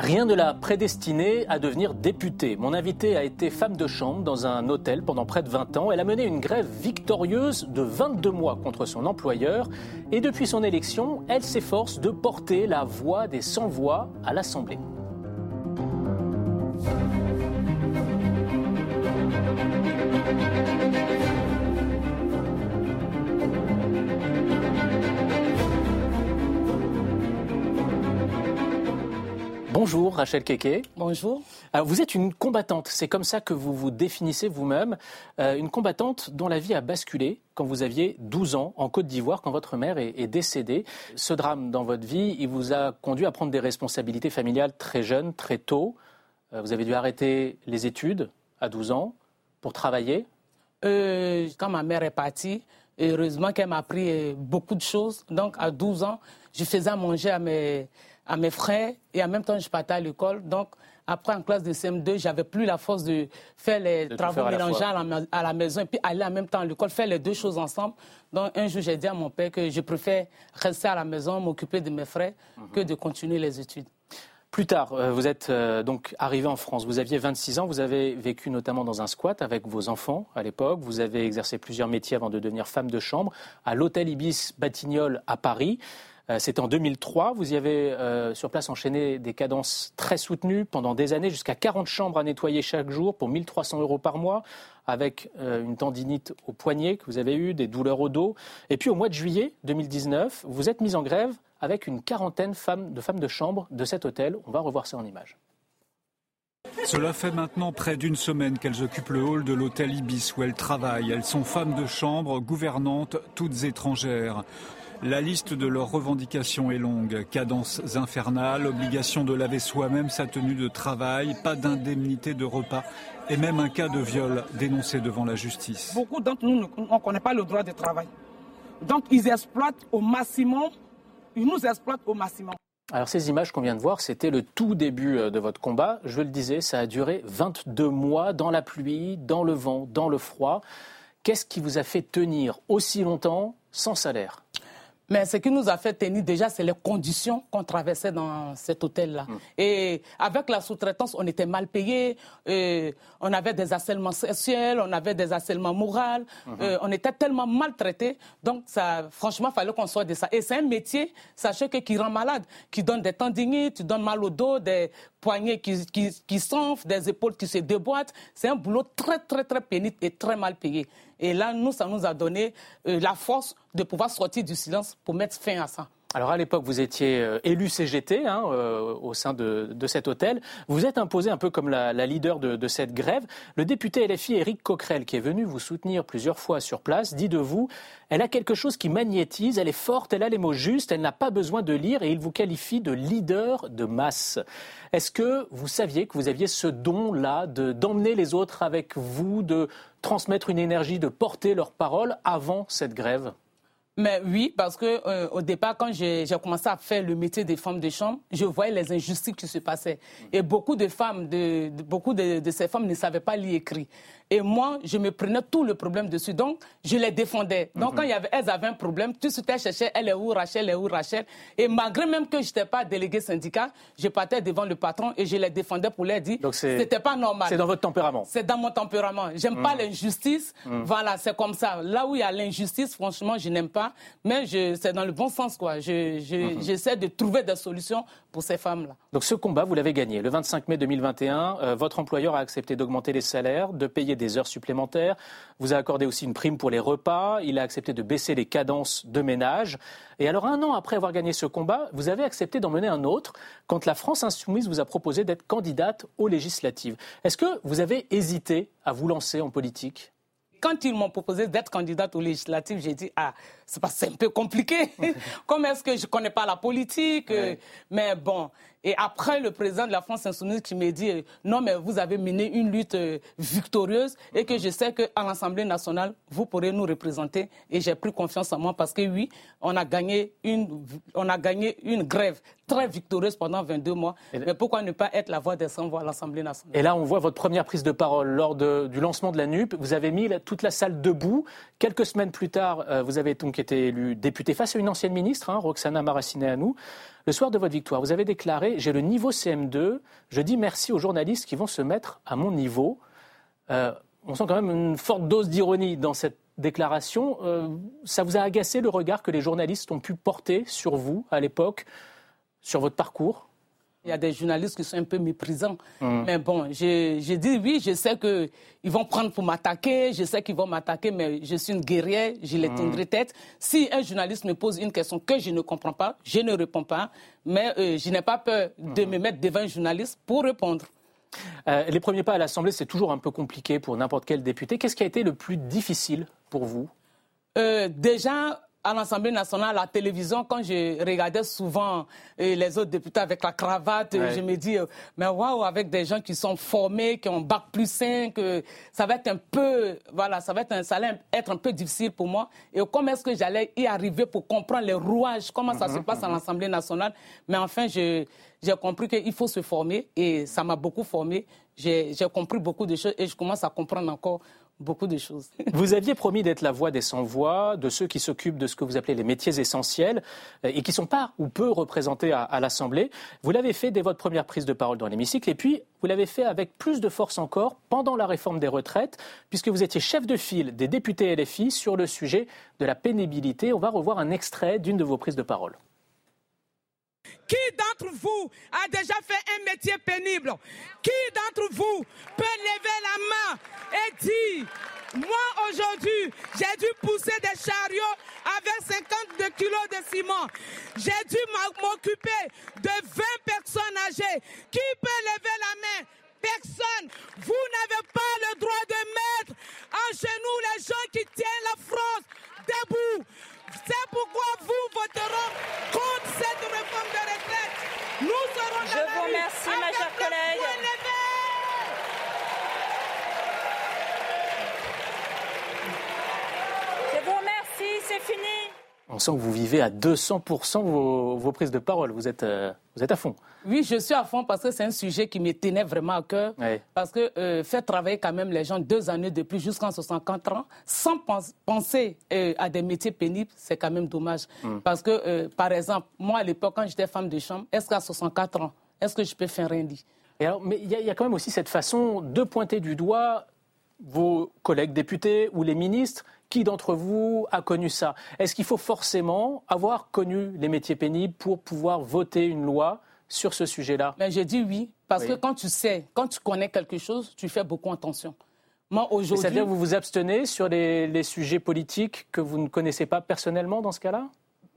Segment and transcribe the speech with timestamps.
[0.00, 2.54] Rien ne l'a prédestinée à devenir députée.
[2.54, 5.90] Mon invitée a été femme de chambre dans un hôtel pendant près de 20 ans.
[5.90, 9.68] Elle a mené une grève victorieuse de 22 mois contre son employeur.
[10.12, 14.78] Et depuis son élection, elle s'efforce de porter la voix des sans-voix à l'Assemblée.
[29.80, 30.88] Bonjour Rachel Keke.
[30.96, 31.40] Bonjour.
[31.72, 34.96] vous êtes une combattante, c'est comme ça que vous vous définissez vous-même,
[35.38, 39.06] euh, une combattante dont la vie a basculé quand vous aviez 12 ans en Côte
[39.06, 40.84] d'Ivoire, quand votre mère est, décédée.
[41.14, 45.04] Ce drame dans votre vie, il vous a conduit à prendre des responsabilités familiales très
[45.04, 45.94] jeunes, très tôt.
[46.54, 49.14] Euh, vous avez dû arrêter les études à 12 ans
[49.60, 50.26] pour travailler.
[50.84, 52.62] Euh, quand ma mère est partie,
[52.98, 55.24] heureusement qu'elle m'a appris beaucoup de choses.
[55.30, 56.18] Donc à 12 ans,
[56.52, 57.88] je faisais à manger à mes
[58.28, 60.46] à mes frères et en même temps je partais à l'école.
[60.46, 60.68] Donc
[61.06, 63.26] après en classe de CM2, j'avais plus la force de
[63.56, 66.90] faire les travaux mélangés à, la, maison et puis aller en même temps à l'école,
[66.90, 67.94] faire les deux choses ensemble.
[68.32, 71.40] Donc un jour j'ai dit à mon père que je préfère rester à la maison,
[71.40, 72.70] m'occuper de mes frères, mhm.
[72.70, 73.86] que de continuer les études.
[74.50, 76.86] Plus tard, euh, vous êtes euh, donc arrivé en France.
[76.86, 77.66] Vous aviez 26 ans.
[77.66, 80.80] Vous avez vécu notamment dans un squat avec vos enfants à l'époque.
[80.80, 83.30] Vous avez exercé plusieurs métiers avant de devenir femme de chambre
[83.66, 85.78] à l'hôtel Ibis Batignolles à Paris.
[86.30, 87.32] Euh, c'était en 2003.
[87.34, 91.54] Vous y avez euh, sur place enchaîné des cadences très soutenues pendant des années, jusqu'à
[91.54, 94.42] 40 chambres à nettoyer chaque jour pour 1300 euros par mois,
[94.86, 98.34] avec euh, une tendinite au poignet que vous avez eu, des douleurs au dos.
[98.68, 102.52] Et puis au mois de juillet 2019, vous êtes mise en grève avec une quarantaine
[102.52, 104.36] de femmes de chambre de cet hôtel.
[104.46, 105.36] On va revoir ça en images.
[106.84, 110.54] Cela fait maintenant près d'une semaine qu'elles occupent le hall de l'hôtel Ibis où elles
[110.54, 111.10] travaillent.
[111.10, 114.44] Elles sont femmes de chambre, gouvernantes, toutes étrangères.
[115.02, 117.24] La liste de leurs revendications est longue.
[117.30, 122.82] Cadences infernales, obligation de laver soi-même sa tenue de travail, pas d'indemnité de repas
[123.30, 125.92] et même un cas de viol dénoncé devant la justice.
[125.94, 128.08] Beaucoup d'entre nous ne connaissent pas le droit de travail.
[128.82, 130.70] Donc ils exploitent au maximum,
[131.36, 132.54] ils nous exploitent au maximum.
[132.90, 136.00] Alors ces images qu'on vient de voir, c'était le tout début euh, de votre combat.
[136.04, 140.08] Je le disais, ça a duré 22 mois dans la pluie, dans le vent, dans
[140.08, 140.62] le froid.
[141.22, 144.42] Qu'est-ce qui vous a fait tenir aussi longtemps sans salaire?
[145.08, 148.84] Mais ce qui nous a fait tenir déjà, c'est les conditions qu'on traversait dans cet
[148.84, 149.24] hôtel-là.
[149.24, 149.38] Mm.
[149.56, 155.14] Et avec la sous-traitance, on était mal payé, on avait des harcèlements sexuels, on avait
[155.14, 156.60] des harcèlements moraux, mm-hmm.
[156.60, 158.18] euh, on était tellement maltraités.
[158.42, 160.28] Donc, ça, franchement, il fallait qu'on soit de ça.
[160.30, 164.02] Et c'est un métier, sachez que qui rend malade, qui donne des tendinites, qui donne
[164.02, 164.90] mal au dos, des
[165.20, 168.12] poignets qui, qui, qui s'enflent, des épaules qui se déboîtent.
[168.34, 170.86] C'est un boulot très, très, très pénible et très mal payé.
[171.20, 172.54] Et là, nous, ça nous a donné
[172.86, 175.88] euh, la force de pouvoir sortir du silence pour mettre fin à ça.
[176.14, 180.40] Alors à l'époque, vous étiez euh, élu CGT hein, euh, au sein de, cet hôtel.
[180.66, 183.26] Vous êtes imposé un peu comme la, leader de, de, cette grève.
[183.56, 187.28] Le député LFI Éric Coquerel, qui est venu vous soutenir plusieurs fois sur place, dit
[187.28, 187.68] de vous
[188.08, 191.02] elle a quelque chose qui magnétise, elle est forte, elle a les mots justes, elle
[191.02, 194.38] n'a pas besoin de lire et il vous qualifie de leader de masse.
[194.94, 199.68] Est-ce que vous saviez que vous aviez ce don-là d'emmener les autres avec vous, de
[200.00, 203.32] transmettre une énergie, de porter leurs paroles avant cette grève?
[203.98, 207.56] Mais oui, parce que euh, au départ, quand j'ai commencé à faire le métier des
[207.56, 209.98] femmes de chambre, je voyais les injustices qui se passaient.
[210.32, 213.88] Et beaucoup de femmes, de, beaucoup de, de, ces femmes ne savaient pas lire écrit.
[214.30, 216.34] Et moi, je me prenais tout le problème dessus.
[216.34, 217.70] Donc, je les défendais.
[217.74, 220.08] Donc, quand il y avait, elles avaient un problème, tout de suite, elles cherchaient, elle
[220.08, 221.24] est où Rachel, elle est où Rachel?
[221.56, 225.24] Et malgré même que je n'étais pas délégué syndicat, je partais devant le patron et
[225.24, 227.48] je les défendais pour leur dire que c'était pas normal.
[227.48, 229.28] C'est dans votre tempérament C'est dans mon tempérament.
[229.34, 229.80] J'aime pas mhm.
[229.80, 230.52] l'injustice.
[230.66, 230.82] Mhm.
[230.84, 231.80] Voilà, c'est comme ça.
[231.82, 233.92] Là où il y a l'injustice, franchement, je n'aime pas.
[234.24, 235.76] Mais c'est dans le bon sens, quoi.
[235.76, 236.60] Mhm.
[236.60, 238.94] J'essaie de trouver des solutions pour ces femmes-là.
[239.12, 240.20] Donc, ce combat, vous l'avez gagné.
[240.20, 244.36] Le 25 mai 2021, euh, votre employeur a accepté d'augmenter les salaires, de payer des
[244.36, 245.16] heures supplémentaires,
[245.58, 248.44] vous a accordé aussi une prime pour les repas, il a accepté de baisser les
[248.44, 249.78] cadences de ménage.
[250.18, 253.04] Et alors un an après avoir gagné ce combat, vous avez accepté d'en mener un
[253.04, 253.32] autre
[253.66, 256.96] quand la France insoumise vous a proposé d'être candidate aux législatives.
[257.24, 260.12] Est-ce que vous avez hésité à vous lancer en politique?
[260.60, 263.32] Quand ils m'ont proposé d'être candidate aux législatives, j'ai dit ah
[263.66, 264.92] c'est un peu compliqué.
[265.46, 267.32] Comment est-ce que je connais pas la politique?
[267.90, 268.50] Mais bon,
[268.84, 272.16] et après, le président de la France insoumise qui m'a dit non, mais vous avez
[272.16, 276.84] mené une lutte euh, victorieuse et que je sais qu'à l'Assemblée nationale, vous pourrez nous
[276.84, 277.50] représenter.
[277.70, 279.28] Et j'ai pris confiance en moi parce que oui,
[279.60, 284.14] on a gagné une, on a gagné une grève très victorieuse pendant 22 mois.
[284.32, 286.76] mais pourquoi ne pas être la voix des sans-voix à l'Assemblée nationale?
[286.76, 289.74] Et là, on voit votre première prise de parole lors du lancement de la NUP.
[289.74, 291.44] Vous avez mis toute la salle debout.
[291.78, 295.12] Quelques semaines plus tard, euh, vous avez donc été élu député face à une ancienne
[295.12, 296.74] ministre, hein, Roxana Maracineanu.
[297.28, 299.98] Le soir de votre victoire, vous avez déclaré J'ai le niveau CM2,
[300.30, 302.98] je dis merci aux journalistes qui vont se mettre à mon niveau.
[303.68, 303.92] Euh,
[304.26, 307.36] on sent quand même une forte dose d'ironie dans cette déclaration.
[307.42, 307.68] Euh,
[308.04, 311.38] ça vous a agacé le regard que les journalistes ont pu porter sur vous à
[311.38, 311.84] l'époque,
[312.62, 313.47] sur votre parcours?
[314.08, 315.76] Il y a des journalistes qui sont un peu méprisants.
[316.00, 316.22] Mmh.
[316.26, 320.56] Mais bon, j'ai dit oui, je sais qu'ils vont prendre pour m'attaquer, je sais qu'ils
[320.56, 323.34] vont m'attaquer, mais je suis une guerrière, je les tiendrai tête.
[323.58, 326.84] Si un journaliste me pose une question que je ne comprends pas, je ne réponds
[326.84, 327.10] pas,
[327.44, 329.08] mais euh, je n'ai pas peur de mmh.
[329.10, 330.86] me mettre devant un journaliste pour répondre.
[331.68, 334.78] Euh, les premiers pas à l'Assemblée, c'est toujours un peu compliqué pour n'importe quel député.
[334.78, 336.88] Qu'est-ce qui a été le plus difficile pour vous?
[337.58, 342.06] Euh, Déjà, à l'Assemblée nationale, à la télévision, quand je regardais souvent
[342.40, 344.86] euh, les autres députés avec la cravate, je me dis, euh,
[345.16, 348.34] mais waouh, avec des gens qui sont formés, qui ont bac plus 5,
[348.92, 351.72] ça va être un peu, voilà, ça va être un, ça allait être un peu
[351.72, 352.48] difficile pour moi.
[352.72, 356.22] Et comment est-ce que j'allais y arriver pour comprendre les rouages, comment ça se passe
[356.22, 357.14] à l'Assemblée nationale?
[357.46, 358.26] Mais enfin, j'ai
[358.80, 361.46] compris qu'il faut se former et ça m'a beaucoup formé.
[361.76, 364.40] J'ai compris beaucoup de choses et je commence à comprendre encore
[365.72, 368.84] Vous aviez promis d'être la voix des sans-voix, de ceux qui s'occupent de ce que
[368.84, 370.22] vous appelez les métiers essentiels
[370.64, 373.10] euh, et qui sont pas ou peu représentés à, à l'Assemblée.
[373.42, 376.26] Vous l'avez fait dès votre première prise de parole dans l'hémicycle et puis vous l'avez
[376.26, 379.18] fait avec plus de force encore pendant la réforme des retraites,
[379.50, 382.46] puisque vous étiez chef de file des députés LFI sur le sujet
[382.78, 383.72] de la pénibilité.
[383.72, 385.76] On va revoir un extrait d'une de vos prises de parole.
[387.46, 390.54] Qui d'entre vous a déjà fait un métier pénible?
[391.02, 392.04] Qui d'entre vous
[392.36, 393.58] peut lever la main
[393.92, 394.66] et dire,
[395.14, 398.16] moi aujourd'hui, j'ai dû pousser des chariots
[398.56, 400.46] avec 52 kilos de ciment.
[400.96, 401.38] J'ai dû
[401.80, 402.44] m'occuper
[402.82, 404.42] de 20 personnes âgées.
[404.70, 406.06] Qui peut lever la main?
[406.40, 407.10] Personne.
[407.38, 409.60] Vous n'avez pas le droit de mettre
[409.92, 412.24] en genoux les gens qui tiennent la France
[412.68, 413.24] debout.
[414.00, 415.50] C'est pourquoi vous voterez
[415.92, 417.76] contre cette réforme de retraite.
[418.20, 420.60] Nous serons Je vous remercie, ma chère collègue.
[427.12, 428.67] Je vous remercie, c'est fini.
[429.10, 432.10] On sent que vous vivez à 200% vos, prises de parole.
[432.12, 433.34] Vous êtes, euh, vous êtes à fond.
[433.64, 436.22] Oui, je suis à fond parce que c'est un sujet qui me tenait vraiment à
[436.22, 436.54] cœur.
[436.92, 440.52] Parce que euh, faire travailler quand même les gens deux années de plus jusqu'en 64
[440.52, 441.18] ans sans
[441.64, 444.42] penser euh, à des métiers pénibles, c'est quand même dommage.
[444.62, 444.80] Hmm.
[444.80, 448.60] Parce que, par exemple, moi à l'époque, quand j'étais femme de chambre, est-ce qu'à 64
[448.60, 450.04] ans, est-ce que je peux faire un lit?
[450.40, 452.94] Et alors, Mais il y, y, a quand même aussi cette façon de pointer du
[452.94, 453.46] doigt
[454.00, 458.14] vos collègues députés ou les ministres qui d'entre vous a connu ça?
[458.38, 463.54] Est-ce qu'il faut forcément avoir connu les métiers pénibles pour pouvoir voter une loi sur
[463.54, 464.14] ce sujet-là?
[464.18, 467.48] Mais j'ai dit oui, parce que quand tu sais, quand tu connais quelque chose, tu
[467.48, 468.34] fais beaucoup attention.
[468.90, 469.42] Moi, aujourd'hui.
[469.42, 473.82] C'est-à-dire que vous vous abstenez sur les, sujets politiques que vous ne connaissez pas personnellement
[473.82, 474.28] dans ce cas-là?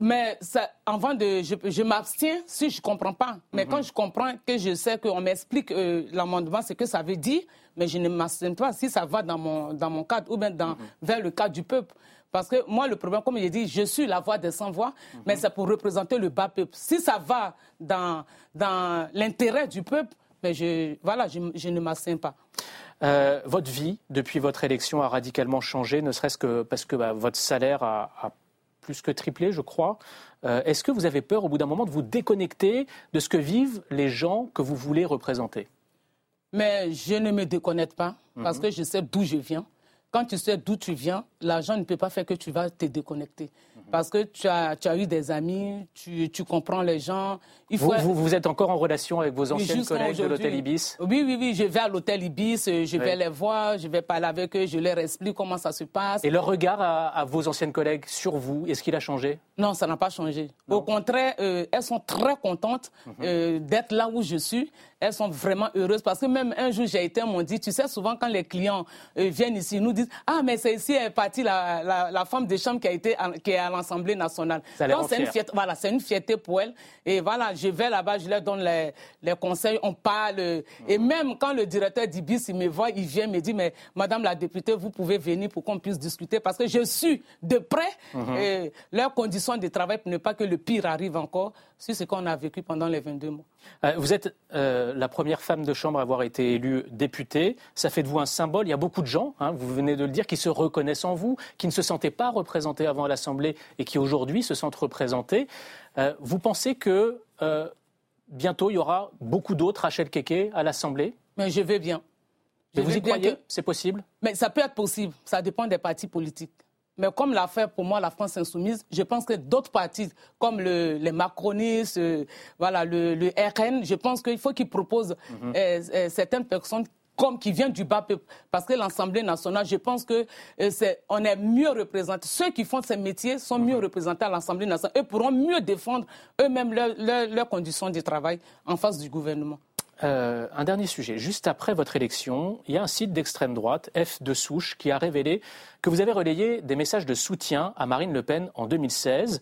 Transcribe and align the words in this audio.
Mais 0.02 0.36
ça, 0.40 0.68
avant 0.84 1.14
de, 1.14 1.42
je, 1.42 1.82
m'abstiens 1.84 2.40
si 2.44 2.70
je 2.70 2.82
comprends 2.82 3.12
pas. 3.12 3.38
Mais 3.52 3.64
mhm. 3.64 3.70
quand 3.70 3.82
je 3.82 3.92
comprends 3.92 4.32
que 4.44 4.58
je 4.58 4.74
sais 4.74 4.98
qu'on 4.98 5.20
m'explique 5.20 5.70
euh, 5.70 6.08
l'amendement, 6.12 6.60
c'est 6.60 6.74
que 6.74 6.86
ça 6.86 7.02
veut 7.02 7.14
dire, 7.14 7.42
mais 7.76 7.86
je 7.86 7.98
ne 7.98 8.08
m'abstiens 8.08 8.52
pas 8.52 8.72
si 8.72 8.90
ça 8.90 9.04
va 9.04 9.22
dans 9.22 9.38
mon, 9.38 9.72
dans 9.72 9.90
mon 9.90 10.02
cadre 10.02 10.32
ou 10.32 10.36
bien 10.36 10.50
dans, 10.50 10.70
mhm. 10.70 10.76
vers 11.02 11.20
le 11.20 11.30
cadre 11.30 11.54
du 11.54 11.62
peuple. 11.62 11.94
Parce 12.32 12.48
que 12.48 12.68
moi, 12.68 12.88
le 12.88 12.96
problème, 12.96 13.22
comme 13.22 13.36
il 13.36 13.48
dit, 13.48 13.68
je 13.68 13.82
suis 13.82 14.08
la 14.08 14.18
voix 14.18 14.38
des 14.38 14.50
sans-voix, 14.50 14.92
mhm. 15.14 15.20
mais 15.24 15.36
c'est 15.36 15.54
pour 15.54 15.68
représenter 15.68 16.18
le 16.18 16.30
bas 16.30 16.48
peuple. 16.48 16.72
Si 16.72 17.00
ça 17.00 17.22
va 17.24 17.54
dans, 17.78 18.24
dans 18.56 19.08
l'intérêt 19.14 19.68
du 19.68 19.84
peuple, 19.84 20.16
mais 20.42 20.52
je, 20.52 20.96
voilà, 21.04 21.28
je, 21.28 21.68
ne 21.68 21.78
m'abstiens 21.78 22.16
pas. 22.16 22.34
Euh, 23.04 23.40
votre 23.44 23.70
vie, 23.70 24.00
depuis 24.10 24.40
votre 24.40 24.64
élection, 24.64 25.00
a 25.00 25.08
radicalement 25.08 25.60
changé, 25.60 26.02
ne 26.02 26.10
serait-ce 26.10 26.38
que 26.38 26.62
parce 26.62 26.84
que 26.84 26.96
bah, 26.96 27.12
votre 27.12 27.38
salaire 27.38 27.84
a, 27.84 28.10
a 28.20 28.32
plus 28.82 29.00
que 29.00 29.10
triplé, 29.10 29.52
je 29.52 29.62
crois. 29.62 29.98
Euh, 30.44 30.62
est-ce 30.64 30.84
que 30.84 30.92
vous 30.92 31.06
avez 31.06 31.22
peur, 31.22 31.44
au 31.44 31.48
bout 31.48 31.56
d'un 31.56 31.66
moment, 31.66 31.86
de 31.86 31.90
vous 31.90 32.02
déconnecter 32.02 32.86
de 33.14 33.20
ce 33.20 33.30
que 33.30 33.38
vivent 33.38 33.82
les 33.90 34.10
gens 34.10 34.50
que 34.52 34.60
vous 34.60 34.76
voulez 34.76 35.06
représenter? 35.06 35.68
Mais 36.52 36.92
je 36.92 37.14
ne 37.14 37.30
me 37.30 37.46
déconnecte 37.46 37.94
pas, 37.94 38.16
parce 38.34 38.58
mhm. 38.58 38.64
que 38.64 38.70
je 38.70 38.82
sais 38.82 39.00
d'où 39.00 39.22
je 39.22 39.38
viens. 39.38 39.64
Quand 40.10 40.26
tu 40.26 40.36
sais 40.36 40.58
d'où 40.58 40.76
tu 40.76 40.92
viens, 40.92 41.24
l'argent 41.40 41.78
ne 41.78 41.84
peut 41.84 41.96
pas 41.96 42.10
faire 42.10 42.26
que 42.26 42.34
tu 42.34 42.50
vas 42.50 42.68
te 42.68 42.84
déconnecter. 42.84 43.48
Parce 43.92 44.08
que 44.08 44.22
tu 44.22 44.48
as, 44.48 44.74
tu 44.74 44.88
as 44.88 44.96
eu 44.96 45.06
des 45.06 45.30
amis, 45.30 45.86
tu, 45.92 46.30
tu 46.30 46.44
comprends 46.44 46.80
les 46.80 46.98
gens. 46.98 47.38
Il 47.68 47.78
faut... 47.78 47.92
vous, 47.98 48.14
vous, 48.14 48.34
êtes 48.34 48.46
encore 48.46 48.70
en 48.70 48.78
relation 48.78 49.20
avec 49.20 49.34
vos 49.34 49.52
anciennes 49.52 49.84
collègues 49.84 50.16
de 50.16 50.24
l'hôtel 50.24 50.54
Ibis? 50.54 50.96
Oui, 50.98 51.22
oui, 51.26 51.36
oui. 51.38 51.54
Je 51.54 51.64
vais 51.64 51.80
à 51.80 51.88
l'hôtel 51.88 52.22
Ibis, 52.22 52.64
je 52.64 52.96
vais 52.96 53.16
les 53.16 53.28
voir, 53.28 53.76
je 53.76 53.88
vais 53.88 54.00
parler 54.00 54.24
avec 54.24 54.56
eux, 54.56 54.66
je 54.66 54.78
leur 54.78 54.96
explique 54.96 55.34
comment 55.34 55.58
ça 55.58 55.72
se 55.72 55.84
passe. 55.84 56.24
Et 56.24 56.30
leur 56.30 56.46
regard 56.46 56.80
à, 56.80 57.22
vos 57.26 57.46
anciennes 57.46 57.72
collègues 57.72 58.06
sur 58.06 58.36
vous, 58.36 58.64
est-ce 58.66 58.82
qu'il 58.82 58.96
a 58.96 59.00
changé? 59.00 59.38
Non, 59.58 59.74
ça 59.74 59.86
n'a 59.86 59.98
pas 59.98 60.08
changé. 60.08 60.48
Au 60.66 60.80
contraire, 60.80 61.34
euh, 61.38 61.66
elles 61.70 61.82
sont 61.82 62.00
très 62.00 62.36
contentes 62.36 62.90
mhm. 63.06 63.14
euh, 63.22 63.58
d'être 63.58 63.92
là 63.92 64.08
où 64.10 64.22
je 64.22 64.36
suis. 64.36 64.72
Elles 65.02 65.12
sont 65.12 65.28
vraiment 65.28 65.68
heureuses 65.74 66.00
parce 66.00 66.20
que 66.20 66.26
même 66.26 66.54
un 66.56 66.70
jour, 66.70 66.86
j'ai 66.86 67.04
été, 67.04 67.24
m'ont 67.24 67.42
dit, 67.42 67.58
tu 67.58 67.72
sais, 67.72 67.88
souvent 67.88 68.14
quand 68.14 68.28
les 68.28 68.44
clients 68.44 68.86
euh, 69.18 69.30
viennent 69.30 69.56
ici, 69.56 69.78
ils 69.78 69.82
nous 69.82 69.92
disent, 69.92 70.08
ah, 70.24 70.42
mais 70.44 70.56
c'est 70.56 70.74
ici 70.74 70.92
est 70.92 71.10
partie 71.10 71.42
la, 71.42 71.82
la, 71.82 72.10
la, 72.12 72.24
femme 72.24 72.46
de 72.46 72.56
chambre 72.56 72.78
qui, 72.78 72.86
a 72.86 72.92
été, 72.92 73.16
qui 73.42 73.50
est 73.50 73.56
à 73.56 73.68
l'Assemblée 73.68 74.14
nationale. 74.14 74.62
Donc, 74.78 75.08
c'est 75.08 75.18
une, 75.18 75.26
fierté, 75.26 75.50
voilà, 75.52 75.74
c'est 75.74 75.90
une 75.90 75.98
fierté 75.98 76.36
pour 76.36 76.60
elles. 76.60 76.72
Et 77.04 77.20
voilà, 77.20 77.52
je 77.52 77.66
vais 77.66 77.90
là-bas, 77.90 78.18
je 78.18 78.28
leur 78.28 78.42
donne 78.42 78.60
les, 78.62 78.92
les 79.20 79.34
conseils, 79.34 79.76
on 79.82 79.92
parle. 79.92 80.62
Et 80.86 80.98
même 80.98 81.36
quand 81.36 81.52
le 81.52 81.66
directeur 81.66 82.06
d'Ibis, 82.06 82.44
il 82.46 82.54
me 82.54 82.68
voit, 82.68 82.90
il 82.90 83.04
vient 83.04 83.26
me 83.26 83.40
dit, 83.40 83.54
mais 83.54 83.74
Madame 83.96 84.22
la 84.22 84.36
députée, 84.36 84.74
vous 84.74 84.90
pouvez 84.90 85.18
venir 85.18 85.48
pour 85.48 85.64
qu'on 85.64 85.80
puisse 85.80 85.98
discuter 85.98 86.38
parce 86.38 86.56
que 86.56 86.68
je 86.68 86.84
suis 86.84 87.24
de 87.42 87.58
près 87.58 87.90
mhm. 88.14 88.70
leurs 88.92 89.12
conditions 89.12 89.56
de 89.56 89.66
travail 89.66 89.98
pour 89.98 90.12
ne 90.12 90.18
pas 90.18 90.34
que 90.34 90.44
le 90.44 90.58
pire 90.58 90.86
arrive 90.86 91.16
encore 91.16 91.54
sur 91.76 91.92
ce 91.92 92.04
qu'on 92.04 92.24
a 92.26 92.36
vécu 92.36 92.62
pendant 92.62 92.86
les 92.86 93.00
22 93.00 93.30
mois. 93.30 93.44
Euh, 93.84 93.94
vous 93.96 94.12
êtes 94.12 94.34
euh, 94.54 94.92
la 94.94 95.08
première 95.08 95.40
femme 95.40 95.64
de 95.64 95.74
chambre 95.74 95.98
à 95.98 96.02
avoir 96.02 96.22
été 96.22 96.54
élue 96.54 96.84
députée. 96.90 97.56
Ça 97.74 97.90
fait 97.90 98.02
de 98.02 98.08
vous 98.08 98.18
un 98.18 98.26
symbole. 98.26 98.66
Il 98.66 98.70
y 98.70 98.74
a 98.74 98.78
beaucoup 98.78 99.02
de 99.02 99.06
gens, 99.06 99.34
hein, 99.40 99.52
vous 99.52 99.72
venez 99.72 99.96
de 99.96 100.04
le 100.04 100.10
dire, 100.10 100.26
qui 100.26 100.36
se 100.36 100.48
reconnaissent 100.48 101.04
en 101.04 101.14
vous, 101.14 101.36
qui 101.58 101.66
ne 101.66 101.72
se 101.72 101.82
sentaient 101.82 102.10
pas 102.10 102.30
représentés 102.30 102.86
avant 102.86 103.06
l'Assemblée 103.06 103.56
et 103.78 103.84
qui 103.84 103.98
aujourd'hui 103.98 104.42
se 104.42 104.54
sentent 104.54 104.76
représentés. 104.76 105.48
Euh, 105.98 106.14
vous 106.20 106.38
pensez 106.38 106.74
que 106.74 107.20
bientôt 108.28 108.70
il 108.70 108.74
y 108.74 108.78
aura 108.78 109.10
beaucoup 109.20 109.56
d'autres 109.56 109.80
Rachel 109.80 110.08
Keke 110.08 110.50
à 110.54 110.62
l'Assemblée? 110.62 111.16
Mais 111.36 111.50
je 111.50 111.60
vais 111.60 111.80
bien. 111.80 112.02
vous 112.74 112.96
y 112.96 113.02
croyez? 113.02 113.36
C'est 113.48 113.62
possible? 113.62 114.04
Mais 114.22 114.34
ça 114.36 114.48
peut 114.48 114.60
être 114.60 114.74
possible. 114.74 115.12
Ça 115.24 115.42
dépend 115.42 115.66
des 115.66 115.78
partis 115.78 116.06
politiques. 116.06 116.52
Mais 117.02 117.08
comme 117.10 117.32
l'a 117.32 117.48
fait 117.48 117.66
pour 117.66 117.84
moi 117.84 117.98
la 117.98 118.10
France 118.10 118.36
insoumise, 118.36 118.86
je 118.92 119.02
pense 119.02 119.24
que 119.24 119.32
d'autres 119.32 119.72
partis, 119.72 120.08
comme 120.38 120.60
le, 120.60 120.98
les 120.98 121.10
macronistes, 121.10 121.98
euh, 121.98 122.24
voilà, 122.60 122.84
le, 122.84 123.16
le, 123.16 123.32
RN, 123.36 123.84
je 123.84 123.96
pense 123.96 124.22
qu'il 124.22 124.38
faut 124.38 124.52
qu'ils 124.52 124.68
proposent 124.68 125.16
mhm. 125.28 125.52
euh, 125.56 125.82
euh, 125.94 126.08
certaines 126.08 126.44
personnes 126.44 126.84
comme 127.16 127.40
qui 127.40 127.50
viennent 127.50 127.72
du 127.72 127.84
bas 127.84 128.02
peuple. 128.02 128.24
Parce 128.52 128.64
que 128.64 128.74
l'Assemblée 128.74 129.24
nationale, 129.24 129.66
je 129.66 129.76
pense 129.76 130.04
que 130.04 130.26
est, 130.58 131.02
on 131.08 131.24
est 131.24 131.36
mieux 131.36 131.70
représentés. 131.70 132.28
Ceux 132.28 132.50
qui 132.52 132.64
font 132.64 132.80
ces 132.82 132.96
métiers 132.96 133.40
sont 133.40 133.58
mieux 133.58 133.76
mhm. 133.76 133.82
représentés 133.82 134.24
à 134.24 134.30
l'Assemblée 134.30 134.66
nationale 134.66 134.92
et 134.94 135.02
pourront 135.02 135.32
mieux 135.32 135.60
défendre 135.60 136.06
eux-mêmes 136.40 136.72
leurs 136.72 137.48
conditions 137.48 137.90
de 137.90 138.00
travail 138.00 138.38
en 138.64 138.76
face 138.76 138.98
du 138.98 139.10
gouvernement. 139.10 139.58
Euh, 140.04 140.48
un 140.56 140.64
dernier 140.64 140.86
sujet. 140.86 141.18
Juste 141.18 141.46
après 141.46 141.74
votre 141.74 141.94
élection, 141.94 142.60
il 142.66 142.74
y 142.74 142.78
a 142.78 142.82
un 142.82 142.88
site 142.88 143.12
d'extrême 143.12 143.54
droite, 143.54 143.90
F 143.96 144.20
de 144.20 144.34
Souche, 144.34 144.76
qui 144.76 144.90
a 144.90 144.98
révélé 144.98 145.42
que 145.80 145.90
vous 145.90 146.00
avez 146.00 146.10
relayé 146.10 146.60
des 146.60 146.74
messages 146.74 147.06
de 147.06 147.14
soutien 147.14 147.72
à 147.76 147.86
Marine 147.86 148.12
Le 148.12 148.22
Pen 148.22 148.50
en 148.54 148.66
2016. 148.66 149.40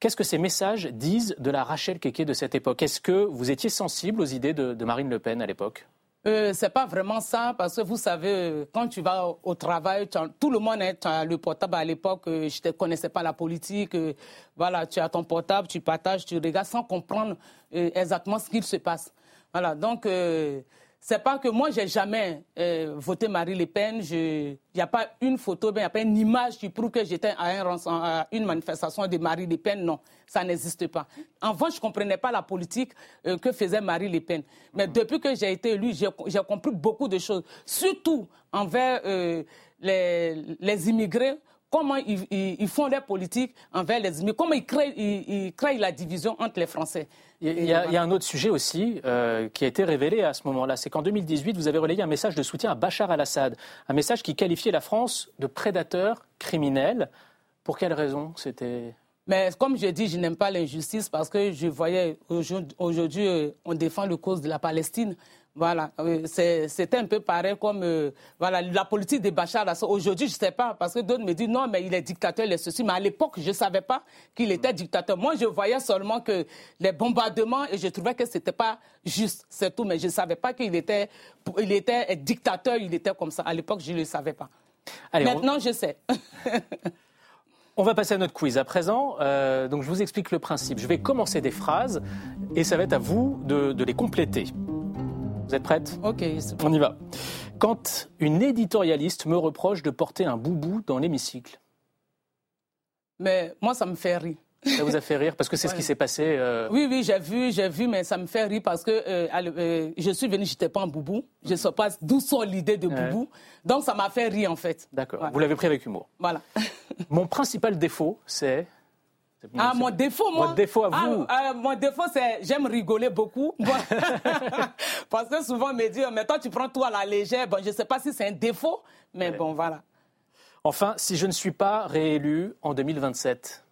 Qu'est-ce 0.00 0.16
que 0.16 0.24
ces 0.24 0.38
messages 0.38 0.86
disent 0.86 1.36
de 1.38 1.50
la 1.50 1.62
Rachel 1.62 2.00
Keke 2.00 2.22
de 2.22 2.32
cette 2.32 2.56
époque? 2.56 2.82
Est-ce 2.82 3.00
que 3.00 3.24
vous 3.24 3.52
étiez 3.52 3.70
sensible 3.70 4.20
aux 4.20 4.26
idées 4.26 4.52
de, 4.52 4.84
Marine 4.84 5.08
Le 5.08 5.20
Pen 5.20 5.40
à 5.40 5.46
l'époque? 5.46 5.86
Euh, 6.26 6.52
c'est 6.54 6.70
pas 6.70 6.86
vraiment 6.86 7.20
ça 7.20 7.54
parce 7.56 7.76
que 7.76 7.82
vous 7.82 7.98
savez 7.98 8.66
quand 8.72 8.88
tu 8.88 9.02
vas 9.02 9.26
au, 9.42 9.54
travail 9.54 10.08
tout 10.08 10.50
le 10.50 10.58
monde 10.58 10.78
a 11.04 11.24
le 11.26 11.36
portable 11.36 11.74
à 11.74 11.84
l'époque 11.84 12.22
euh, 12.28 12.48
je 12.48 12.66
ne 12.66 12.72
connaissais 12.72 13.10
pas 13.10 13.22
la 13.22 13.34
politique 13.34 13.94
euh, 13.94 14.14
voilà 14.56 14.86
tu 14.86 15.00
as 15.00 15.10
ton 15.10 15.22
portable 15.22 15.68
tu 15.68 15.82
partages 15.82 16.24
tu 16.24 16.36
regardes 16.36 16.66
sans 16.66 16.82
comprendre 16.82 17.36
exactement 17.70 18.38
ce 18.38 18.48
qu'il 18.48 18.62
se 18.62 18.76
passe 18.76 19.12
voilà, 19.54 19.76
donc 19.76 20.04
euh, 20.04 20.62
c'est 20.98 21.22
pas 21.22 21.38
que 21.38 21.46
moi 21.46 21.70
j'ai 21.70 21.86
jamais 21.86 22.42
euh, 22.58 22.96
voté 22.96 23.28
Marie 23.28 23.54
Le 23.54 23.66
Pen. 23.66 24.00
Il 24.10 24.58
n'y 24.74 24.80
a 24.80 24.88
pas 24.88 25.06
une 25.20 25.38
photo, 25.38 25.70
il 25.70 25.76
n'y 25.76 25.82
a 25.82 25.90
pas 25.90 26.00
une 26.00 26.16
image 26.16 26.58
qui 26.58 26.68
prouve 26.70 26.90
que 26.90 27.04
j'étais 27.04 27.34
à, 27.38 28.26
une 28.32 28.46
manifestation 28.46 29.06
de 29.06 29.16
Marie 29.16 29.46
Le 29.46 29.56
Pen. 29.56 29.84
Non, 29.84 30.00
ça 30.26 30.42
n'existe 30.42 30.88
pas. 30.88 31.06
En 31.40 31.50
Avant, 31.50 31.70
je 31.70 31.76
ne 31.76 31.80
comprenais 31.80 32.16
pas 32.16 32.32
la 32.32 32.42
politique 32.42 32.94
euh, 33.28 33.38
que 33.38 33.52
faisait 33.52 33.80
Marie 33.80 34.08
Le 34.08 34.18
Pen. 34.18 34.42
Mais 34.74 34.88
depuis 34.88 35.20
que 35.20 35.36
j'ai 35.36 35.52
été 35.52 35.74
élue, 35.74 35.92
j'ai 35.94 36.40
compris 36.40 36.72
beaucoup 36.72 37.06
de 37.06 37.18
choses, 37.18 37.44
surtout 37.64 38.26
envers 38.50 39.02
les, 39.80 40.34
les 40.58 40.88
immigrés 40.88 41.38
comment 41.74 41.96
ils, 41.96 42.68
font 42.68 42.86
leur 42.86 43.04
politique 43.04 43.52
envers 43.72 43.98
les 43.98 44.20
immigrés, 44.20 44.36
comment 44.36 44.52
ils 44.52 44.64
créent, 44.64 44.94
ils, 44.96 45.52
créent, 45.54 45.76
la 45.76 45.90
division 45.90 46.36
entre 46.38 46.60
les 46.60 46.68
Français. 46.68 47.08
Il 47.40 47.64
y, 47.64 47.72
a, 47.72 48.00
un 48.00 48.10
autre 48.12 48.24
sujet 48.24 48.48
aussi 48.48 49.00
euh, 49.04 49.48
qui 49.48 49.64
a 49.64 49.66
été 49.66 49.82
révélé 49.82 50.22
à 50.22 50.34
ce 50.34 50.42
moment-là, 50.46 50.76
c'est 50.76 50.88
qu'en 50.88 51.02
2018, 51.02 51.56
vous 51.56 51.66
avez 51.66 51.78
relayé 51.78 52.00
un 52.00 52.06
message 52.06 52.36
de 52.36 52.44
soutien 52.44 52.70
à 52.70 52.76
Bachar 52.76 53.10
al-Assad, 53.10 53.56
un 53.88 53.92
message 53.92 54.22
qui 54.22 54.36
qualifiait 54.36 54.70
la 54.70 54.80
France 54.80 55.30
de 55.40 55.48
prédateur 55.48 56.24
criminel. 56.38 57.10
Pour 57.64 57.76
quelle 57.76 57.92
raison 57.92 58.34
c'était? 58.36 58.94
Mais 59.26 59.50
comme 59.58 59.76
je 59.76 59.88
dis, 59.88 60.06
je 60.06 60.16
n'aime 60.16 60.36
pas 60.36 60.52
l'injustice 60.52 61.08
parce 61.08 61.28
que 61.28 61.50
je 61.50 61.66
voyais 61.66 62.18
aujourd'hui, 62.28 63.26
euh, 63.26 63.50
on 63.64 63.74
défend 63.74 64.06
le 64.06 64.16
cause 64.16 64.42
de 64.42 64.48
la 64.48 64.60
Palestine. 64.60 65.16
Voilà, 65.56 65.92
c'était 66.26 66.96
un 66.96 67.06
peu 67.06 67.20
pareil 67.20 67.54
comme 67.60 67.84
euh, 67.84 68.10
voilà, 68.40 68.60
la 68.60 68.84
politique 68.84 69.22
de 69.22 69.30
Bachar 69.30 69.64
Aujourd'hui, 69.82 70.26
je 70.26 70.32
ne 70.32 70.38
sais 70.38 70.50
pas, 70.50 70.74
parce 70.74 70.94
que 70.94 70.98
d'autres 70.98 71.22
me 71.22 71.32
disent 71.32 71.48
non, 71.48 71.68
mais 71.68 71.84
il 71.84 71.94
est 71.94 72.02
dictateur, 72.02 72.44
il 72.44 72.52
est 72.52 72.58
ceci. 72.58 72.82
Mais 72.82 72.92
à 72.92 72.98
l'époque, 72.98 73.34
je 73.38 73.46
ne 73.46 73.52
savais 73.52 73.80
pas 73.80 74.02
qu'il 74.34 74.50
était 74.50 74.72
dictateur. 74.72 75.16
Moi, 75.16 75.34
je 75.40 75.44
voyais 75.44 75.78
seulement 75.78 76.20
que 76.20 76.44
les 76.80 76.90
bombardements, 76.90 77.66
et 77.70 77.78
je 77.78 77.86
trouvais 77.86 78.14
que 78.14 78.26
ce 78.26 78.36
n'était 78.36 78.50
pas 78.50 78.80
juste, 79.04 79.46
c'est 79.48 79.76
tout. 79.76 79.84
Mais 79.84 79.96
je 79.96 80.06
ne 80.06 80.10
savais 80.10 80.34
pas 80.34 80.52
qu'il 80.52 80.74
était, 80.74 81.08
il 81.60 81.70
était 81.70 82.16
dictateur, 82.16 82.74
il 82.74 82.92
était 82.92 83.14
comme 83.14 83.30
ça. 83.30 83.44
À 83.46 83.54
l'époque, 83.54 83.78
je 83.80 83.92
ne 83.92 83.98
le 83.98 84.04
savais 84.04 84.32
pas. 84.32 84.48
Maintenant, 85.12 85.60
je 85.60 85.70
sais. 85.70 85.98
On 87.76 87.84
va 87.84 87.94
passer 87.94 88.14
à 88.14 88.18
notre 88.18 88.32
quiz 88.32 88.58
à 88.58 88.64
présent. 88.64 89.16
Euh, 89.20 89.68
donc, 89.68 89.82
je 89.82 89.88
vous 89.88 90.02
explique 90.02 90.32
le 90.32 90.40
principe. 90.40 90.80
Je 90.80 90.86
vais 90.88 90.98
commencer 90.98 91.40
des 91.40 91.52
phrases 91.52 92.02
et 92.56 92.64
ça 92.64 92.76
va 92.76 92.82
être 92.82 92.92
à 92.92 92.98
vous 92.98 93.40
de 93.46 93.84
les 93.84 93.94
compléter. 93.94 94.46
Vous 95.54 95.58
êtes 95.58 95.62
prête 95.62 96.00
Ok. 96.02 96.24
On 96.64 96.72
y 96.72 96.80
va. 96.80 96.96
Quand 97.60 98.08
une 98.18 98.42
éditorialiste 98.42 99.26
me 99.26 99.36
reproche 99.36 99.84
de 99.84 99.90
porter 99.90 100.24
un 100.24 100.36
boubou 100.36 100.80
dans 100.84 100.98
l'hémicycle. 100.98 101.60
Mais 103.20 103.54
moi, 103.62 103.72
ça 103.72 103.86
me 103.86 103.94
fait 103.94 104.16
rire. 104.16 104.34
Ça 104.64 104.82
vous 104.82 104.96
a 104.96 105.00
fait 105.00 105.16
rire 105.16 105.36
parce 105.36 105.48
que 105.48 105.56
c'est 105.56 105.68
ce 105.68 105.74
qui 105.76 105.84
s'est 105.84 105.94
passé. 105.94 106.24
Euh, 106.26 106.68
oui, 106.72 106.88
oui, 106.90 107.04
j'ai 107.04 107.20
vu, 107.20 107.52
j'ai 107.52 107.68
vu, 107.68 107.86
mais 107.86 108.02
ça 108.02 108.16
me 108.16 108.26
fait 108.26 108.42
rire 108.46 108.62
parce 108.64 108.82
que 108.82 108.90
euh, 108.90 109.28
euh, 109.32 109.92
je 109.96 110.10
suis 110.10 110.26
venue, 110.26 110.44
j'étais 110.44 110.68
pas 110.68 110.80
en 110.80 110.88
boubou. 110.88 111.24
Je 111.44 111.52
ne 111.52 111.56
sais 111.56 111.70
pas 111.70 111.90
d'où 112.02 112.18
sont 112.18 112.42
l'idée 112.42 112.76
de 112.76 112.88
boubou. 112.88 113.30
Donc 113.64 113.84
ça 113.84 113.94
m'a 113.94 114.10
fait 114.10 114.26
rire 114.26 114.50
en 114.50 114.56
fait. 114.56 114.88
D'accord. 114.92 115.30
Vous 115.32 115.38
l'avez 115.38 115.54
pris 115.54 115.68
avec 115.68 115.86
humour. 115.86 116.08
Voilà. 116.18 116.42
Mon 117.10 117.28
principal 117.28 117.78
défaut, 117.78 118.18
c'est 118.26 118.66
ah, 119.58 119.72
mon 119.74 119.90
défaut, 119.90 120.30
moi. 120.30 120.48
Mon 120.48 120.54
défaut 120.54 120.84
à 120.84 120.88
vous. 120.88 121.26
Ah, 121.28 121.50
euh, 121.50 121.54
mon 121.54 121.74
défaut, 121.74 122.04
c'est 122.12 122.38
j'aime 122.42 122.66
rigoler 122.66 123.10
beaucoup. 123.10 123.54
Parce 125.10 125.28
que 125.28 125.42
souvent, 125.44 125.70
on 125.70 125.74
me 125.74 125.88
dit, 125.88 126.00
mais 126.12 126.24
toi, 126.24 126.38
tu 126.38 126.50
prends 126.50 126.68
tout 126.68 126.84
à 126.84 126.90
la 126.90 127.04
légère. 127.04 127.46
Bon, 127.48 127.58
je 127.62 127.68
ne 127.68 127.74
sais 127.74 127.84
pas 127.84 127.98
si 127.98 128.12
c'est 128.12 128.28
un 128.28 128.32
défaut, 128.32 128.82
mais 129.12 129.30
bon, 129.30 129.54
voilà. 129.54 129.82
Enfin, 130.62 130.94
si 130.96 131.16
je 131.16 131.26
ne 131.26 131.32
suis 131.32 131.50
pas 131.50 131.86
réélu 131.86 132.54
en 132.62 132.72
2027, 132.72 133.64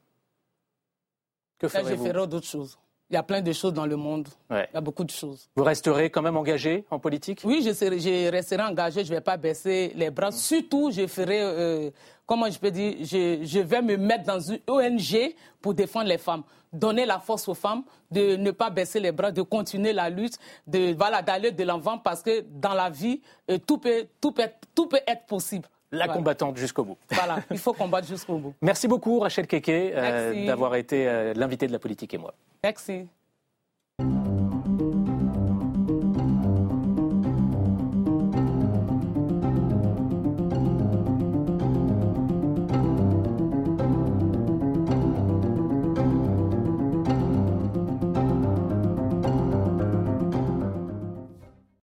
que 1.59 1.69
ferez-vous? 1.69 2.05
Je 2.05 2.13
ferai 2.13 2.27
d'autres 2.27 2.47
choses. 2.47 2.79
Il 3.13 3.17
y 3.17 3.19
a 3.19 3.23
plein 3.23 3.43
de 3.43 3.53
choses 3.53 3.75
dans 3.75 3.85
le 3.85 3.97
monde. 3.97 4.27
Il 4.51 4.67
y 4.73 4.77
a 4.77 4.81
beaucoup 4.81 5.05
de 5.05 5.11
choses. 5.11 5.47
Vous 5.55 5.65
resterez 5.65 6.09
quand 6.09 6.23
même 6.23 6.39
engagé 6.39 6.87
en 6.91 6.99
politique? 6.99 7.43
Oui, 7.45 7.61
je, 7.63 7.71
je 7.71 8.31
resterai 8.31 8.63
engagé. 8.63 9.05
Je 9.05 9.11
ne 9.11 9.17
vais 9.17 9.21
pas 9.21 9.37
baisser 9.37 9.93
les 9.95 10.11
bras. 10.11 10.33
Surtout, 10.33 10.91
je 10.91 11.07
ferai, 11.07 11.43
euh, 11.43 11.91
comment 12.25 12.51
je 12.51 12.59
peux 12.59 12.71
dire, 12.71 12.95
je, 13.03 13.41
je, 13.45 13.59
vais 13.61 13.83
me 13.83 13.99
mettre 13.99 14.25
dans 14.25 14.41
une 14.41 14.61
ONG 14.67 15.35
pour 15.61 15.75
défendre 15.75 16.07
les 16.07 16.17
femmes. 16.17 16.43
Donner 16.73 17.05
la 17.05 17.19
force 17.19 17.47
aux 17.49 17.55
femmes, 17.55 17.83
de 18.11 18.37
ne 18.37 18.51
pas 18.51 18.71
baisser 18.71 18.99
les 18.99 19.13
bras, 19.13 19.31
de 19.31 19.43
continuer 19.43 19.93
la 19.93 20.09
lutte, 20.09 20.39
de 20.67 20.95
voilà, 20.95 21.21
d'aller 21.21 21.53
de 21.53 21.65
l'avant 21.65 21.99
parce 21.99 22.23
que 22.23 22.43
dans 22.49 22.73
la 22.73 22.89
vie, 22.89 23.21
euh, 23.51 23.59
tout, 23.59 23.77
peut, 23.77 24.07
tout, 24.23 24.33
peut, 24.33 24.49
tout 24.75 24.87
peut 24.87 25.01
être 25.07 25.27
possible 25.27 25.69
la 25.93 26.09
combattante 26.09 26.57
jusqu'au 26.57 26.85
bout. 26.85 26.99
Voilà, 27.11 27.39
il 27.51 27.59
faut 27.59 27.73
combattre 27.73 28.09
jusqu'au 28.09 28.39
bout. 28.39 28.55
Merci 28.61 28.89
beaucoup 28.89 29.21
Rachel 29.21 29.47
Keke 29.47 29.69
euh, 29.69 30.47
d'avoir 30.47 30.75
été 30.75 31.33
l'invité 31.35 31.67
de 31.67 31.73
la 31.73 31.79
politique 31.79 32.15
et 32.15 32.19
moi. 32.19 32.35
Merci. 32.65 33.07